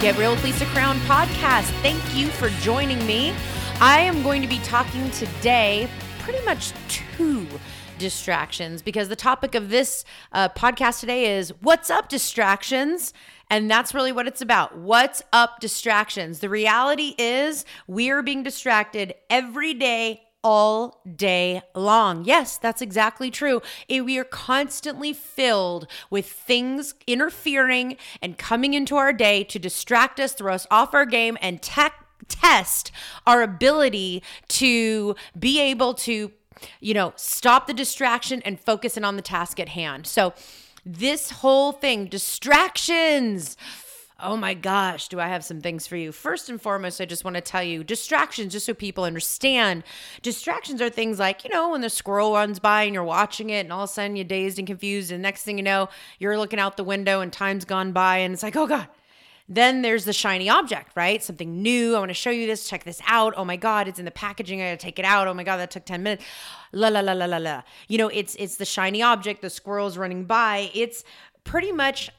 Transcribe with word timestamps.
Get 0.00 0.16
Real 0.16 0.30
with 0.30 0.44
Lisa 0.44 0.64
Crown 0.66 0.96
podcast. 1.00 1.64
Thank 1.82 2.00
you 2.14 2.28
for 2.28 2.50
joining 2.60 3.04
me. 3.04 3.34
I 3.80 3.98
am 3.98 4.22
going 4.22 4.42
to 4.42 4.46
be 4.46 4.60
talking 4.60 5.10
today 5.10 5.90
pretty 6.20 6.44
much 6.44 6.72
to 7.18 7.44
distractions 7.98 8.80
because 8.80 9.08
the 9.08 9.16
topic 9.16 9.56
of 9.56 9.70
this 9.70 10.04
uh, 10.30 10.50
podcast 10.50 11.00
today 11.00 11.36
is 11.36 11.50
What's 11.62 11.90
Up 11.90 12.08
Distractions? 12.08 13.12
And 13.50 13.68
that's 13.68 13.92
really 13.92 14.12
what 14.12 14.28
it's 14.28 14.40
about. 14.40 14.78
What's 14.78 15.20
up 15.32 15.58
distractions? 15.58 16.38
The 16.38 16.48
reality 16.48 17.16
is 17.18 17.64
we 17.88 18.10
are 18.10 18.22
being 18.22 18.44
distracted 18.44 19.14
every 19.28 19.74
day, 19.74 20.22
all 20.44 21.00
day 21.16 21.62
long. 21.74 22.24
Yes, 22.24 22.58
that's 22.58 22.80
exactly 22.80 23.30
true. 23.30 23.60
It, 23.88 24.04
we 24.04 24.18
are 24.18 24.24
constantly 24.24 25.12
filled 25.12 25.86
with 26.10 26.26
things 26.26 26.94
interfering 27.06 27.96
and 28.22 28.38
coming 28.38 28.74
into 28.74 28.96
our 28.96 29.12
day 29.12 29.44
to 29.44 29.58
distract 29.58 30.20
us, 30.20 30.32
throw 30.32 30.54
us 30.54 30.66
off 30.70 30.94
our 30.94 31.06
game, 31.06 31.36
and 31.40 31.60
tech 31.60 32.04
test 32.28 32.92
our 33.26 33.42
ability 33.42 34.22
to 34.48 35.16
be 35.38 35.60
able 35.60 35.94
to 35.94 36.30
you 36.80 36.92
know 36.92 37.12
stop 37.16 37.66
the 37.66 37.72
distraction 37.72 38.42
and 38.42 38.60
focus 38.60 38.96
in 38.96 39.04
on 39.04 39.16
the 39.16 39.22
task 39.22 39.58
at 39.60 39.70
hand 39.70 40.06
so 40.06 40.34
this 40.84 41.30
whole 41.30 41.72
thing 41.72 42.06
distractions 42.06 43.56
Oh 44.20 44.36
my 44.36 44.52
gosh, 44.52 45.06
do 45.06 45.20
I 45.20 45.28
have 45.28 45.44
some 45.44 45.60
things 45.60 45.86
for 45.86 45.94
you? 45.94 46.10
First 46.10 46.50
and 46.50 46.60
foremost, 46.60 47.00
I 47.00 47.04
just 47.04 47.24
want 47.24 47.36
to 47.36 47.40
tell 47.40 47.62
you 47.62 47.84
distractions, 47.84 48.52
just 48.52 48.66
so 48.66 48.74
people 48.74 49.04
understand. 49.04 49.84
Distractions 50.22 50.82
are 50.82 50.90
things 50.90 51.20
like, 51.20 51.44
you 51.44 51.50
know, 51.50 51.70
when 51.70 51.82
the 51.82 51.88
squirrel 51.88 52.32
runs 52.32 52.58
by 52.58 52.82
and 52.82 52.92
you're 52.92 53.04
watching 53.04 53.50
it, 53.50 53.60
and 53.60 53.72
all 53.72 53.84
of 53.84 53.90
a 53.90 53.92
sudden 53.92 54.16
you're 54.16 54.24
dazed 54.24 54.58
and 54.58 54.66
confused, 54.66 55.12
and 55.12 55.22
next 55.22 55.44
thing 55.44 55.56
you 55.56 55.62
know, 55.62 55.88
you're 56.18 56.36
looking 56.36 56.58
out 56.58 56.76
the 56.76 56.82
window 56.82 57.20
and 57.20 57.32
time's 57.32 57.64
gone 57.64 57.92
by, 57.92 58.18
and 58.18 58.34
it's 58.34 58.42
like, 58.42 58.56
oh 58.56 58.66
God, 58.66 58.88
then 59.48 59.82
there's 59.82 60.04
the 60.04 60.12
shiny 60.12 60.50
object, 60.50 60.90
right? 60.96 61.22
Something 61.22 61.62
new. 61.62 61.94
I 61.94 62.00
want 62.00 62.10
to 62.10 62.14
show 62.14 62.30
you 62.30 62.48
this. 62.48 62.68
Check 62.68 62.82
this 62.82 63.00
out. 63.06 63.34
Oh 63.36 63.44
my 63.44 63.56
God, 63.56 63.86
it's 63.86 64.00
in 64.00 64.04
the 64.04 64.10
packaging. 64.10 64.60
I 64.60 64.64
gotta 64.64 64.78
take 64.78 64.98
it 64.98 65.04
out. 65.04 65.28
Oh 65.28 65.34
my 65.34 65.44
God, 65.44 65.58
that 65.58 65.70
took 65.70 65.84
10 65.84 66.02
minutes. 66.02 66.24
La 66.72 66.88
la 66.88 67.00
la 67.00 67.12
la 67.12 67.26
la 67.26 67.38
la. 67.38 67.62
You 67.86 67.98
know, 67.98 68.08
it's 68.08 68.34
it's 68.34 68.56
the 68.56 68.64
shiny 68.64 69.00
object, 69.00 69.42
the 69.42 69.48
squirrel's 69.48 69.96
running 69.96 70.24
by. 70.24 70.72
It's 70.74 71.04
pretty 71.44 71.70
much 71.70 72.10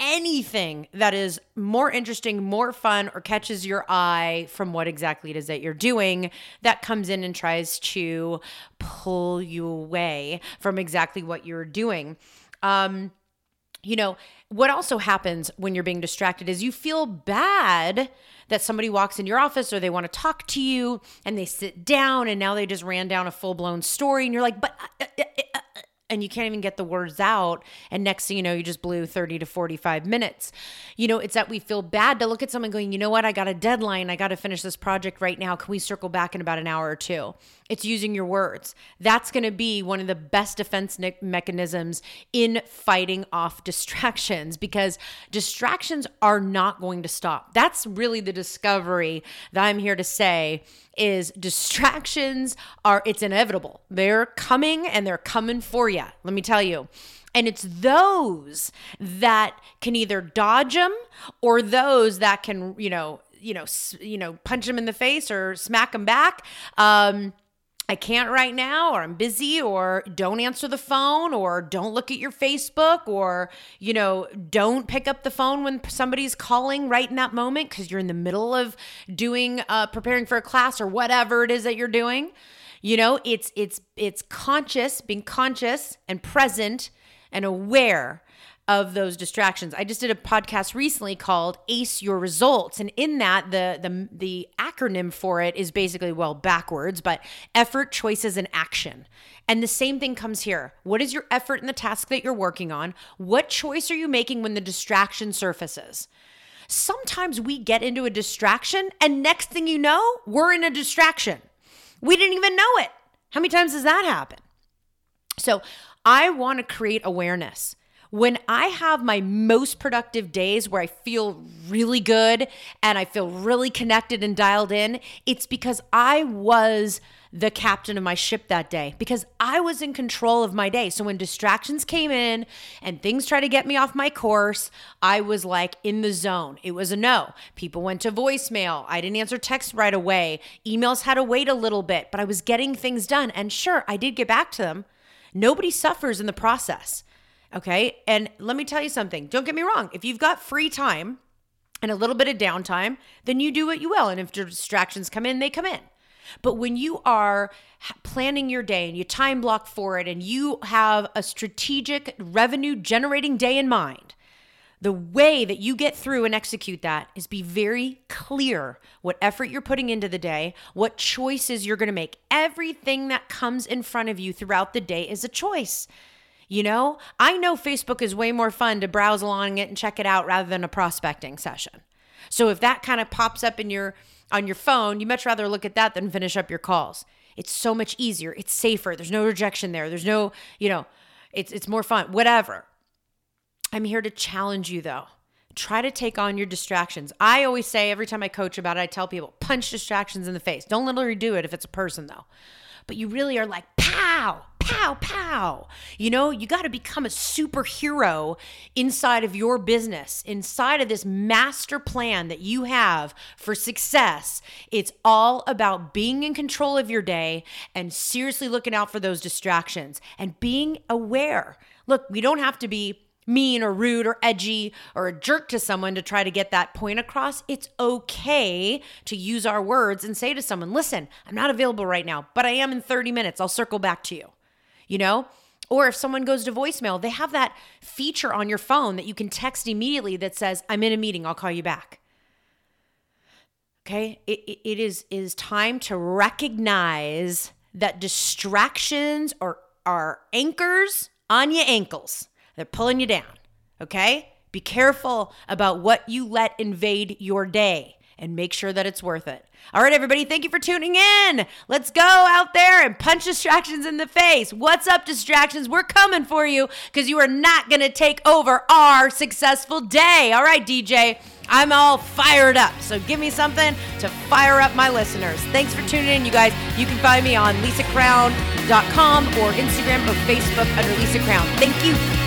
anything 0.00 0.88
that 0.94 1.14
is 1.14 1.40
more 1.54 1.90
interesting, 1.90 2.42
more 2.42 2.72
fun, 2.72 3.10
or 3.14 3.20
catches 3.20 3.66
your 3.66 3.84
eye 3.88 4.48
from 4.50 4.72
what 4.72 4.88
exactly 4.88 5.30
it 5.30 5.36
is 5.36 5.46
that 5.46 5.60
you're 5.60 5.74
doing 5.74 6.30
that 6.62 6.82
comes 6.82 7.08
in 7.08 7.22
and 7.22 7.34
tries 7.34 7.78
to 7.80 8.40
pull 8.78 9.40
you 9.42 9.66
away 9.66 10.40
from 10.58 10.78
exactly 10.78 11.22
what 11.22 11.46
you're 11.46 11.64
doing. 11.64 12.16
Um, 12.62 13.12
you 13.82 13.96
know, 13.96 14.16
what 14.48 14.70
also 14.70 14.98
happens 14.98 15.50
when 15.56 15.74
you're 15.74 15.84
being 15.84 16.00
distracted 16.00 16.48
is 16.48 16.62
you 16.62 16.72
feel 16.72 17.06
bad 17.06 18.10
that 18.48 18.60
somebody 18.60 18.90
walks 18.90 19.18
in 19.18 19.26
your 19.26 19.38
office 19.38 19.72
or 19.72 19.80
they 19.80 19.90
want 19.90 20.04
to 20.04 20.18
talk 20.18 20.46
to 20.48 20.60
you 20.60 21.00
and 21.24 21.38
they 21.38 21.46
sit 21.46 21.84
down 21.84 22.28
and 22.28 22.38
now 22.38 22.54
they 22.54 22.66
just 22.66 22.82
ran 22.82 23.08
down 23.08 23.26
a 23.26 23.30
full 23.30 23.54
blown 23.54 23.80
story 23.80 24.24
and 24.24 24.34
you're 24.34 24.42
like, 24.42 24.60
but. 24.60 24.76
Uh, 25.00 25.04
uh, 25.18 25.22
uh, 25.38 25.42
uh 25.54 25.60
and 26.10 26.22
you 26.22 26.28
can't 26.28 26.46
even 26.46 26.60
get 26.60 26.76
the 26.76 26.84
words 26.84 27.20
out. 27.20 27.64
And 27.90 28.04
next 28.04 28.26
thing 28.26 28.36
you 28.36 28.42
know 28.42 28.52
you 28.52 28.62
just 28.62 28.82
blew 28.82 29.06
30 29.06 29.38
to 29.38 29.46
45 29.46 30.06
minutes. 30.06 30.52
You 30.96 31.08
know 31.08 31.18
it's 31.18 31.34
that 31.34 31.48
we 31.48 31.58
feel 31.58 31.82
bad 31.82 32.18
to 32.20 32.26
look 32.26 32.42
at 32.42 32.50
someone 32.50 32.70
going 32.70 32.92
you 32.92 32.98
know 32.98 33.10
what? 33.10 33.24
I 33.24 33.32
got 33.32 33.48
a 33.48 33.54
deadline. 33.54 34.10
I 34.10 34.16
got 34.16 34.28
to 34.28 34.36
finish 34.36 34.62
this 34.62 34.76
project 34.76 35.20
right 35.20 35.38
now. 35.38 35.56
Can 35.56 35.70
we 35.70 35.78
circle 35.78 36.08
back 36.08 36.34
in 36.34 36.40
about 36.40 36.58
an 36.58 36.66
hour 36.66 36.88
or 36.88 36.96
two? 36.96 37.34
It's 37.68 37.84
using 37.84 38.14
your 38.14 38.26
words. 38.26 38.74
That's 38.98 39.30
going 39.30 39.44
to 39.44 39.52
be 39.52 39.82
one 39.82 40.00
of 40.00 40.08
the 40.08 40.14
best 40.16 40.56
defense 40.56 40.98
ne- 40.98 41.16
mechanisms 41.22 42.02
in 42.32 42.62
fighting 42.66 43.24
off 43.32 43.62
distractions 43.70 44.56
because 44.56 44.98
distractions 45.30 46.06
are 46.20 46.40
not 46.40 46.80
going 46.80 47.02
to 47.02 47.08
stop. 47.08 47.54
That's 47.54 47.86
really 47.86 48.20
the 48.20 48.32
discovery 48.32 49.22
that 49.52 49.64
i'm 49.64 49.78
here 49.78 49.96
to 49.96 50.04
say 50.04 50.62
is 51.00 51.32
distractions 51.32 52.56
are 52.84 53.02
it's 53.06 53.22
inevitable. 53.22 53.80
They're 53.90 54.26
coming 54.26 54.86
and 54.86 55.06
they're 55.06 55.18
coming 55.18 55.60
for 55.60 55.88
you. 55.88 56.04
Let 56.22 56.34
me 56.34 56.42
tell 56.42 56.62
you. 56.62 56.88
And 57.34 57.48
it's 57.48 57.62
those 57.62 58.70
that 58.98 59.56
can 59.80 59.96
either 59.96 60.20
dodge 60.20 60.74
them 60.74 60.94
or 61.40 61.62
those 61.62 62.18
that 62.18 62.42
can, 62.42 62.74
you 62.76 62.90
know, 62.90 63.20
you 63.40 63.54
know, 63.54 63.64
you 64.00 64.18
know, 64.18 64.34
punch 64.44 64.66
them 64.66 64.78
in 64.78 64.84
the 64.84 64.92
face 64.92 65.30
or 65.30 65.56
smack 65.56 65.92
them 65.92 66.04
back. 66.04 66.44
Um, 66.76 67.32
I 67.90 67.96
can't 67.96 68.30
right 68.30 68.54
now, 68.54 68.94
or 68.94 69.02
I'm 69.02 69.14
busy, 69.14 69.60
or 69.60 70.04
don't 70.14 70.38
answer 70.38 70.68
the 70.68 70.78
phone, 70.78 71.34
or 71.34 71.60
don't 71.60 71.92
look 71.92 72.12
at 72.12 72.18
your 72.18 72.30
Facebook, 72.30 73.08
or, 73.08 73.50
you 73.80 73.92
know, 73.92 74.28
don't 74.48 74.86
pick 74.86 75.08
up 75.08 75.24
the 75.24 75.30
phone 75.30 75.64
when 75.64 75.82
somebody's 75.88 76.36
calling 76.36 76.88
right 76.88 77.10
in 77.10 77.16
that 77.16 77.34
moment 77.34 77.68
because 77.68 77.90
you're 77.90 77.98
in 77.98 78.06
the 78.06 78.14
middle 78.14 78.54
of 78.54 78.76
doing, 79.12 79.62
uh, 79.68 79.88
preparing 79.88 80.24
for 80.24 80.36
a 80.36 80.42
class 80.42 80.80
or 80.80 80.86
whatever 80.86 81.42
it 81.42 81.50
is 81.50 81.64
that 81.64 81.74
you're 81.74 81.88
doing. 81.88 82.30
You 82.80 82.96
know, 82.96 83.18
it's, 83.24 83.50
it's, 83.56 83.80
it's 83.96 84.22
conscious, 84.22 85.00
being 85.00 85.22
conscious 85.22 85.98
and 86.06 86.22
present 86.22 86.90
and 87.32 87.44
aware 87.44 88.22
of 88.70 88.94
those 88.94 89.16
distractions. 89.16 89.74
I 89.74 89.82
just 89.82 90.00
did 90.00 90.12
a 90.12 90.14
podcast 90.14 90.76
recently 90.76 91.16
called 91.16 91.58
Ace 91.66 92.02
Your 92.02 92.20
Results 92.20 92.78
and 92.78 92.92
in 92.96 93.18
that 93.18 93.50
the 93.50 93.80
the 93.82 94.08
the 94.12 94.48
acronym 94.60 95.12
for 95.12 95.42
it 95.42 95.56
is 95.56 95.72
basically 95.72 96.12
well 96.12 96.34
backwards, 96.34 97.00
but 97.00 97.20
effort, 97.52 97.90
choices 97.90 98.36
and 98.36 98.48
action. 98.52 99.08
And 99.48 99.60
the 99.60 99.66
same 99.66 99.98
thing 99.98 100.14
comes 100.14 100.42
here. 100.42 100.74
What 100.84 101.02
is 101.02 101.12
your 101.12 101.24
effort 101.32 101.60
in 101.60 101.66
the 101.66 101.72
task 101.72 102.10
that 102.10 102.22
you're 102.22 102.32
working 102.32 102.70
on? 102.70 102.94
What 103.18 103.48
choice 103.48 103.90
are 103.90 103.96
you 103.96 104.06
making 104.06 104.40
when 104.40 104.54
the 104.54 104.60
distraction 104.60 105.32
surfaces? 105.32 106.06
Sometimes 106.68 107.40
we 107.40 107.58
get 107.58 107.82
into 107.82 108.04
a 108.04 108.10
distraction 108.10 108.90
and 109.00 109.20
next 109.20 109.50
thing 109.50 109.66
you 109.66 109.78
know, 109.78 110.18
we're 110.28 110.52
in 110.52 110.62
a 110.62 110.70
distraction. 110.70 111.42
We 112.00 112.16
didn't 112.16 112.36
even 112.36 112.54
know 112.54 112.76
it. 112.76 112.90
How 113.30 113.40
many 113.40 113.48
times 113.48 113.72
does 113.72 113.82
that 113.82 114.04
happen? 114.04 114.38
So, 115.38 115.60
I 116.04 116.30
want 116.30 116.60
to 116.60 116.62
create 116.62 117.02
awareness. 117.04 117.74
When 118.10 118.38
I 118.48 118.66
have 118.66 119.04
my 119.04 119.20
most 119.20 119.78
productive 119.78 120.32
days 120.32 120.68
where 120.68 120.82
I 120.82 120.88
feel 120.88 121.42
really 121.68 122.00
good 122.00 122.48
and 122.82 122.98
I 122.98 123.04
feel 123.04 123.30
really 123.30 123.70
connected 123.70 124.24
and 124.24 124.36
dialed 124.36 124.72
in, 124.72 124.98
it's 125.26 125.46
because 125.46 125.80
I 125.92 126.24
was 126.24 127.00
the 127.32 127.50
captain 127.52 127.96
of 127.96 128.02
my 128.02 128.14
ship 128.14 128.48
that 128.48 128.68
day 128.68 128.96
because 128.98 129.24
I 129.38 129.60
was 129.60 129.80
in 129.80 129.92
control 129.92 130.42
of 130.42 130.52
my 130.52 130.68
day. 130.68 130.90
So 130.90 131.04
when 131.04 131.16
distractions 131.16 131.84
came 131.84 132.10
in 132.10 132.46
and 132.82 133.00
things 133.00 133.26
tried 133.26 133.42
to 133.42 133.48
get 133.48 133.68
me 133.68 133.76
off 133.76 133.94
my 133.94 134.10
course, 134.10 134.72
I 135.00 135.20
was 135.20 135.44
like 135.44 135.76
in 135.84 136.00
the 136.00 136.12
zone. 136.12 136.58
It 136.64 136.72
was 136.72 136.90
a 136.90 136.96
no. 136.96 137.32
People 137.54 137.82
went 137.82 138.00
to 138.00 138.10
voicemail. 138.10 138.84
I 138.88 139.00
didn't 139.00 139.18
answer 139.18 139.38
texts 139.38 139.72
right 139.72 139.94
away. 139.94 140.40
Emails 140.66 141.02
had 141.02 141.14
to 141.14 141.22
wait 141.22 141.48
a 141.48 141.54
little 141.54 141.84
bit, 141.84 142.08
but 142.10 142.18
I 142.18 142.24
was 142.24 142.40
getting 142.42 142.74
things 142.74 143.06
done. 143.06 143.30
And 143.30 143.52
sure, 143.52 143.84
I 143.86 143.96
did 143.96 144.16
get 144.16 144.26
back 144.26 144.50
to 144.52 144.62
them. 144.62 144.84
Nobody 145.32 145.70
suffers 145.70 146.18
in 146.18 146.26
the 146.26 146.32
process. 146.32 147.04
Okay. 147.54 147.96
And 148.06 148.30
let 148.38 148.56
me 148.56 148.64
tell 148.64 148.82
you 148.82 148.88
something. 148.88 149.26
Don't 149.26 149.44
get 149.44 149.54
me 149.54 149.62
wrong. 149.62 149.90
If 149.92 150.04
you've 150.04 150.18
got 150.18 150.40
free 150.40 150.70
time 150.70 151.18
and 151.82 151.90
a 151.90 151.96
little 151.96 152.14
bit 152.14 152.28
of 152.28 152.38
downtime, 152.38 152.96
then 153.24 153.40
you 153.40 153.50
do 153.50 153.66
what 153.66 153.80
you 153.80 153.90
will. 153.90 154.08
And 154.08 154.20
if 154.20 154.32
distractions 154.32 155.10
come 155.10 155.26
in, 155.26 155.38
they 155.38 155.50
come 155.50 155.66
in. 155.66 155.80
But 156.42 156.54
when 156.54 156.76
you 156.76 157.00
are 157.04 157.50
planning 158.02 158.50
your 158.50 158.62
day 158.62 158.88
and 158.88 158.96
you 158.96 159.04
time 159.04 159.40
block 159.40 159.66
for 159.66 159.98
it 159.98 160.06
and 160.06 160.22
you 160.22 160.58
have 160.64 161.08
a 161.16 161.22
strategic 161.22 162.14
revenue 162.18 162.76
generating 162.76 163.36
day 163.36 163.58
in 163.58 163.68
mind, 163.68 164.14
the 164.82 164.92
way 164.92 165.44
that 165.44 165.58
you 165.58 165.76
get 165.76 165.94
through 165.94 166.24
and 166.24 166.34
execute 166.34 166.82
that 166.82 167.08
is 167.14 167.26
be 167.26 167.42
very 167.42 168.00
clear 168.08 168.78
what 169.02 169.18
effort 169.20 169.50
you're 169.50 169.60
putting 169.60 169.90
into 169.90 170.08
the 170.08 170.18
day, 170.18 170.54
what 170.72 170.96
choices 170.96 171.66
you're 171.66 171.76
going 171.76 171.88
to 171.88 171.92
make. 171.92 172.16
Everything 172.30 173.08
that 173.08 173.28
comes 173.28 173.66
in 173.66 173.82
front 173.82 174.08
of 174.08 174.18
you 174.18 174.32
throughout 174.32 174.72
the 174.72 174.80
day 174.80 175.08
is 175.08 175.22
a 175.22 175.28
choice. 175.28 175.86
You 176.50 176.64
know, 176.64 176.98
I 177.20 177.36
know 177.38 177.54
Facebook 177.54 178.02
is 178.02 178.12
way 178.12 178.32
more 178.32 178.50
fun 178.50 178.80
to 178.80 178.88
browse 178.88 179.22
along 179.22 179.58
it 179.58 179.68
and 179.68 179.76
check 179.76 180.00
it 180.00 180.04
out 180.04 180.26
rather 180.26 180.48
than 180.48 180.64
a 180.64 180.68
prospecting 180.68 181.38
session. 181.38 181.74
So 182.28 182.48
if 182.48 182.58
that 182.58 182.82
kind 182.82 183.00
of 183.00 183.08
pops 183.08 183.44
up 183.44 183.60
in 183.60 183.70
your 183.70 183.94
on 184.32 184.48
your 184.48 184.56
phone, 184.56 184.98
you 184.98 185.06
much 185.06 185.24
rather 185.24 185.48
look 185.48 185.64
at 185.64 185.76
that 185.76 185.94
than 185.94 186.10
finish 186.10 186.36
up 186.36 186.50
your 186.50 186.58
calls. 186.58 187.04
It's 187.36 187.52
so 187.52 187.72
much 187.72 187.94
easier. 187.98 188.34
It's 188.36 188.52
safer. 188.52 188.96
There's 188.96 189.12
no 189.12 189.24
rejection 189.24 189.70
there. 189.70 189.88
There's 189.88 190.04
no, 190.04 190.32
you 190.58 190.68
know, 190.68 190.86
it's 191.32 191.52
it's 191.52 191.68
more 191.68 191.84
fun. 191.84 192.10
Whatever. 192.10 192.64
I'm 193.72 193.84
here 193.84 194.02
to 194.02 194.10
challenge 194.10 194.72
you 194.72 194.82
though. 194.82 195.04
Try 195.54 195.82
to 195.82 195.92
take 195.92 196.18
on 196.18 196.36
your 196.36 196.48
distractions. 196.48 197.12
I 197.20 197.44
always 197.44 197.68
say 197.68 197.92
every 197.92 198.06
time 198.06 198.24
I 198.24 198.28
coach 198.28 198.58
about 198.58 198.76
it, 198.76 198.80
I 198.80 198.86
tell 198.86 199.06
people 199.06 199.34
punch 199.38 199.70
distractions 199.70 200.26
in 200.26 200.34
the 200.34 200.40
face. 200.40 200.64
Don't 200.64 200.84
literally 200.84 201.14
do 201.14 201.36
it 201.36 201.44
if 201.44 201.54
it's 201.54 201.64
a 201.64 201.68
person 201.68 202.08
though. 202.08 202.24
But 202.88 202.96
you 202.96 203.06
really 203.06 203.38
are 203.38 203.46
like 203.46 203.64
pow, 203.76 204.42
pow, 204.70 204.96
pow. 205.00 205.66
You 205.98 206.10
know, 206.10 206.30
you 206.30 206.46
got 206.46 206.62
to 206.62 206.68
become 206.68 207.04
a 207.04 207.08
superhero 207.08 208.38
inside 208.76 209.24
of 209.24 209.34
your 209.34 209.58
business, 209.58 210.22
inside 210.26 210.80
of 210.80 210.88
this 210.88 211.04
master 211.04 211.78
plan 211.78 212.28
that 212.28 212.40
you 212.40 212.64
have 212.64 213.14
for 213.36 213.54
success. 213.54 214.40
It's 214.70 214.92
all 215.04 215.42
about 215.46 215.92
being 215.92 216.22
in 216.22 216.34
control 216.34 216.78
of 216.78 216.90
your 216.90 217.02
day 217.02 217.44
and 217.74 217.92
seriously 217.92 218.48
looking 218.48 218.74
out 218.74 218.90
for 218.90 219.00
those 219.00 219.20
distractions 219.20 220.00
and 220.18 220.38
being 220.40 220.78
aware. 220.88 221.56
Look, 221.86 222.06
we 222.08 222.20
don't 222.20 222.38
have 222.38 222.58
to 222.60 222.68
be 222.68 223.00
mean 223.26 223.62
or 223.62 223.72
rude 223.72 224.06
or 224.06 224.18
edgy 224.22 224.72
or 224.94 225.06
a 225.06 225.12
jerk 225.12 225.48
to 225.48 225.58
someone 225.58 225.94
to 225.94 226.02
try 226.02 226.24
to 226.24 226.30
get 226.30 226.50
that 226.50 226.74
point 226.74 226.98
across. 226.98 227.42
It's 227.48 227.68
okay 227.78 228.82
to 229.04 229.16
use 229.16 229.46
our 229.46 229.62
words 229.62 230.04
and 230.04 230.16
say 230.16 230.34
to 230.34 230.42
someone, 230.42 230.72
listen, 230.72 231.08
I'm 231.26 231.34
not 231.34 231.50
available 231.50 231.86
right 231.86 232.06
now, 232.06 232.28
but 232.34 232.46
I 232.46 232.50
am 232.50 232.72
in 232.72 232.80
30 232.80 233.12
minutes. 233.12 233.40
I'll 233.40 233.48
circle 233.48 233.78
back 233.78 234.02
to 234.04 234.14
you. 234.14 234.30
You 234.90 234.98
know? 234.98 235.28
Or 235.70 235.86
if 235.86 235.94
someone 235.94 236.24
goes 236.24 236.42
to 236.44 236.52
voicemail, 236.52 237.00
they 237.00 237.10
have 237.10 237.30
that 237.30 237.56
feature 237.80 238.34
on 238.34 238.48
your 238.48 238.58
phone 238.58 238.96
that 238.96 239.06
you 239.06 239.14
can 239.14 239.28
text 239.28 239.68
immediately 239.68 240.16
that 240.16 240.34
says, 240.34 240.64
I'm 240.68 240.82
in 240.82 240.92
a 240.92 240.96
meeting, 240.96 241.24
I'll 241.24 241.34
call 241.34 241.52
you 241.52 241.62
back. 241.62 242.00
Okay? 243.86 244.20
It, 244.26 244.40
it, 244.40 244.68
it 244.68 244.80
is, 244.80 245.04
is 245.08 245.36
time 245.36 245.78
to 245.80 245.96
recognize 245.96 247.52
that 247.72 248.00
distractions 248.00 249.32
are, 249.40 249.58
are 249.86 250.18
anchors 250.32 251.10
on 251.30 251.52
your 251.52 251.64
ankles. 251.68 252.26
They're 252.56 252.64
pulling 252.64 252.98
you 252.98 253.06
down. 253.06 253.38
Okay? 253.80 254.28
Be 254.50 254.60
careful 254.60 255.32
about 255.48 255.78
what 255.78 256.08
you 256.08 256.26
let 256.26 256.58
invade 256.58 257.16
your 257.20 257.46
day 257.46 257.96
and 258.20 258.36
make 258.36 258.52
sure 258.52 258.72
that 258.72 258.86
it's 258.86 259.02
worth 259.02 259.26
it. 259.26 259.44
All 259.72 259.82
right, 259.82 259.92
everybody, 259.92 260.24
thank 260.24 260.44
you 260.44 260.50
for 260.50 260.58
tuning 260.58 260.94
in. 260.94 261.46
Let's 261.68 261.90
go 261.90 262.02
out 262.02 262.52
there 262.54 262.84
and 262.84 262.98
punch 262.98 263.24
distractions 263.24 263.86
in 263.86 263.96
the 263.96 264.06
face. 264.06 264.52
What's 264.52 264.86
up, 264.86 265.04
distractions? 265.04 265.68
We're 265.68 265.82
coming 265.82 266.24
for 266.24 266.46
you 266.46 266.68
because 266.92 267.08
you 267.08 267.18
are 267.18 267.28
not 267.28 267.68
going 267.68 267.80
to 267.80 267.90
take 267.90 268.20
over 268.26 268.64
our 268.70 269.10
successful 269.10 269.80
day. 269.80 270.32
All 270.34 270.42
right, 270.42 270.64
DJ. 270.64 271.18
I'm 271.48 271.72
all 271.72 271.98
fired 271.98 272.56
up. 272.56 272.78
So 272.80 273.00
give 273.00 273.18
me 273.18 273.30
something 273.30 273.74
to 273.98 274.08
fire 274.28 274.60
up 274.60 274.74
my 274.76 274.88
listeners. 274.88 275.40
Thanks 275.46 275.74
for 275.74 275.86
tuning 275.88 276.08
in, 276.08 276.24
you 276.24 276.30
guys. 276.30 276.52
You 276.78 276.86
can 276.86 276.98
find 276.98 277.24
me 277.24 277.34
on 277.36 277.54
lisacrown.com 277.56 279.26
or 279.28 279.52
Instagram 279.52 280.06
or 280.06 280.14
Facebook 280.26 280.76
under 280.76 281.00
Lisa 281.00 281.18
Crown. 281.20 281.46
Thank 281.58 281.84
you. 281.84 282.19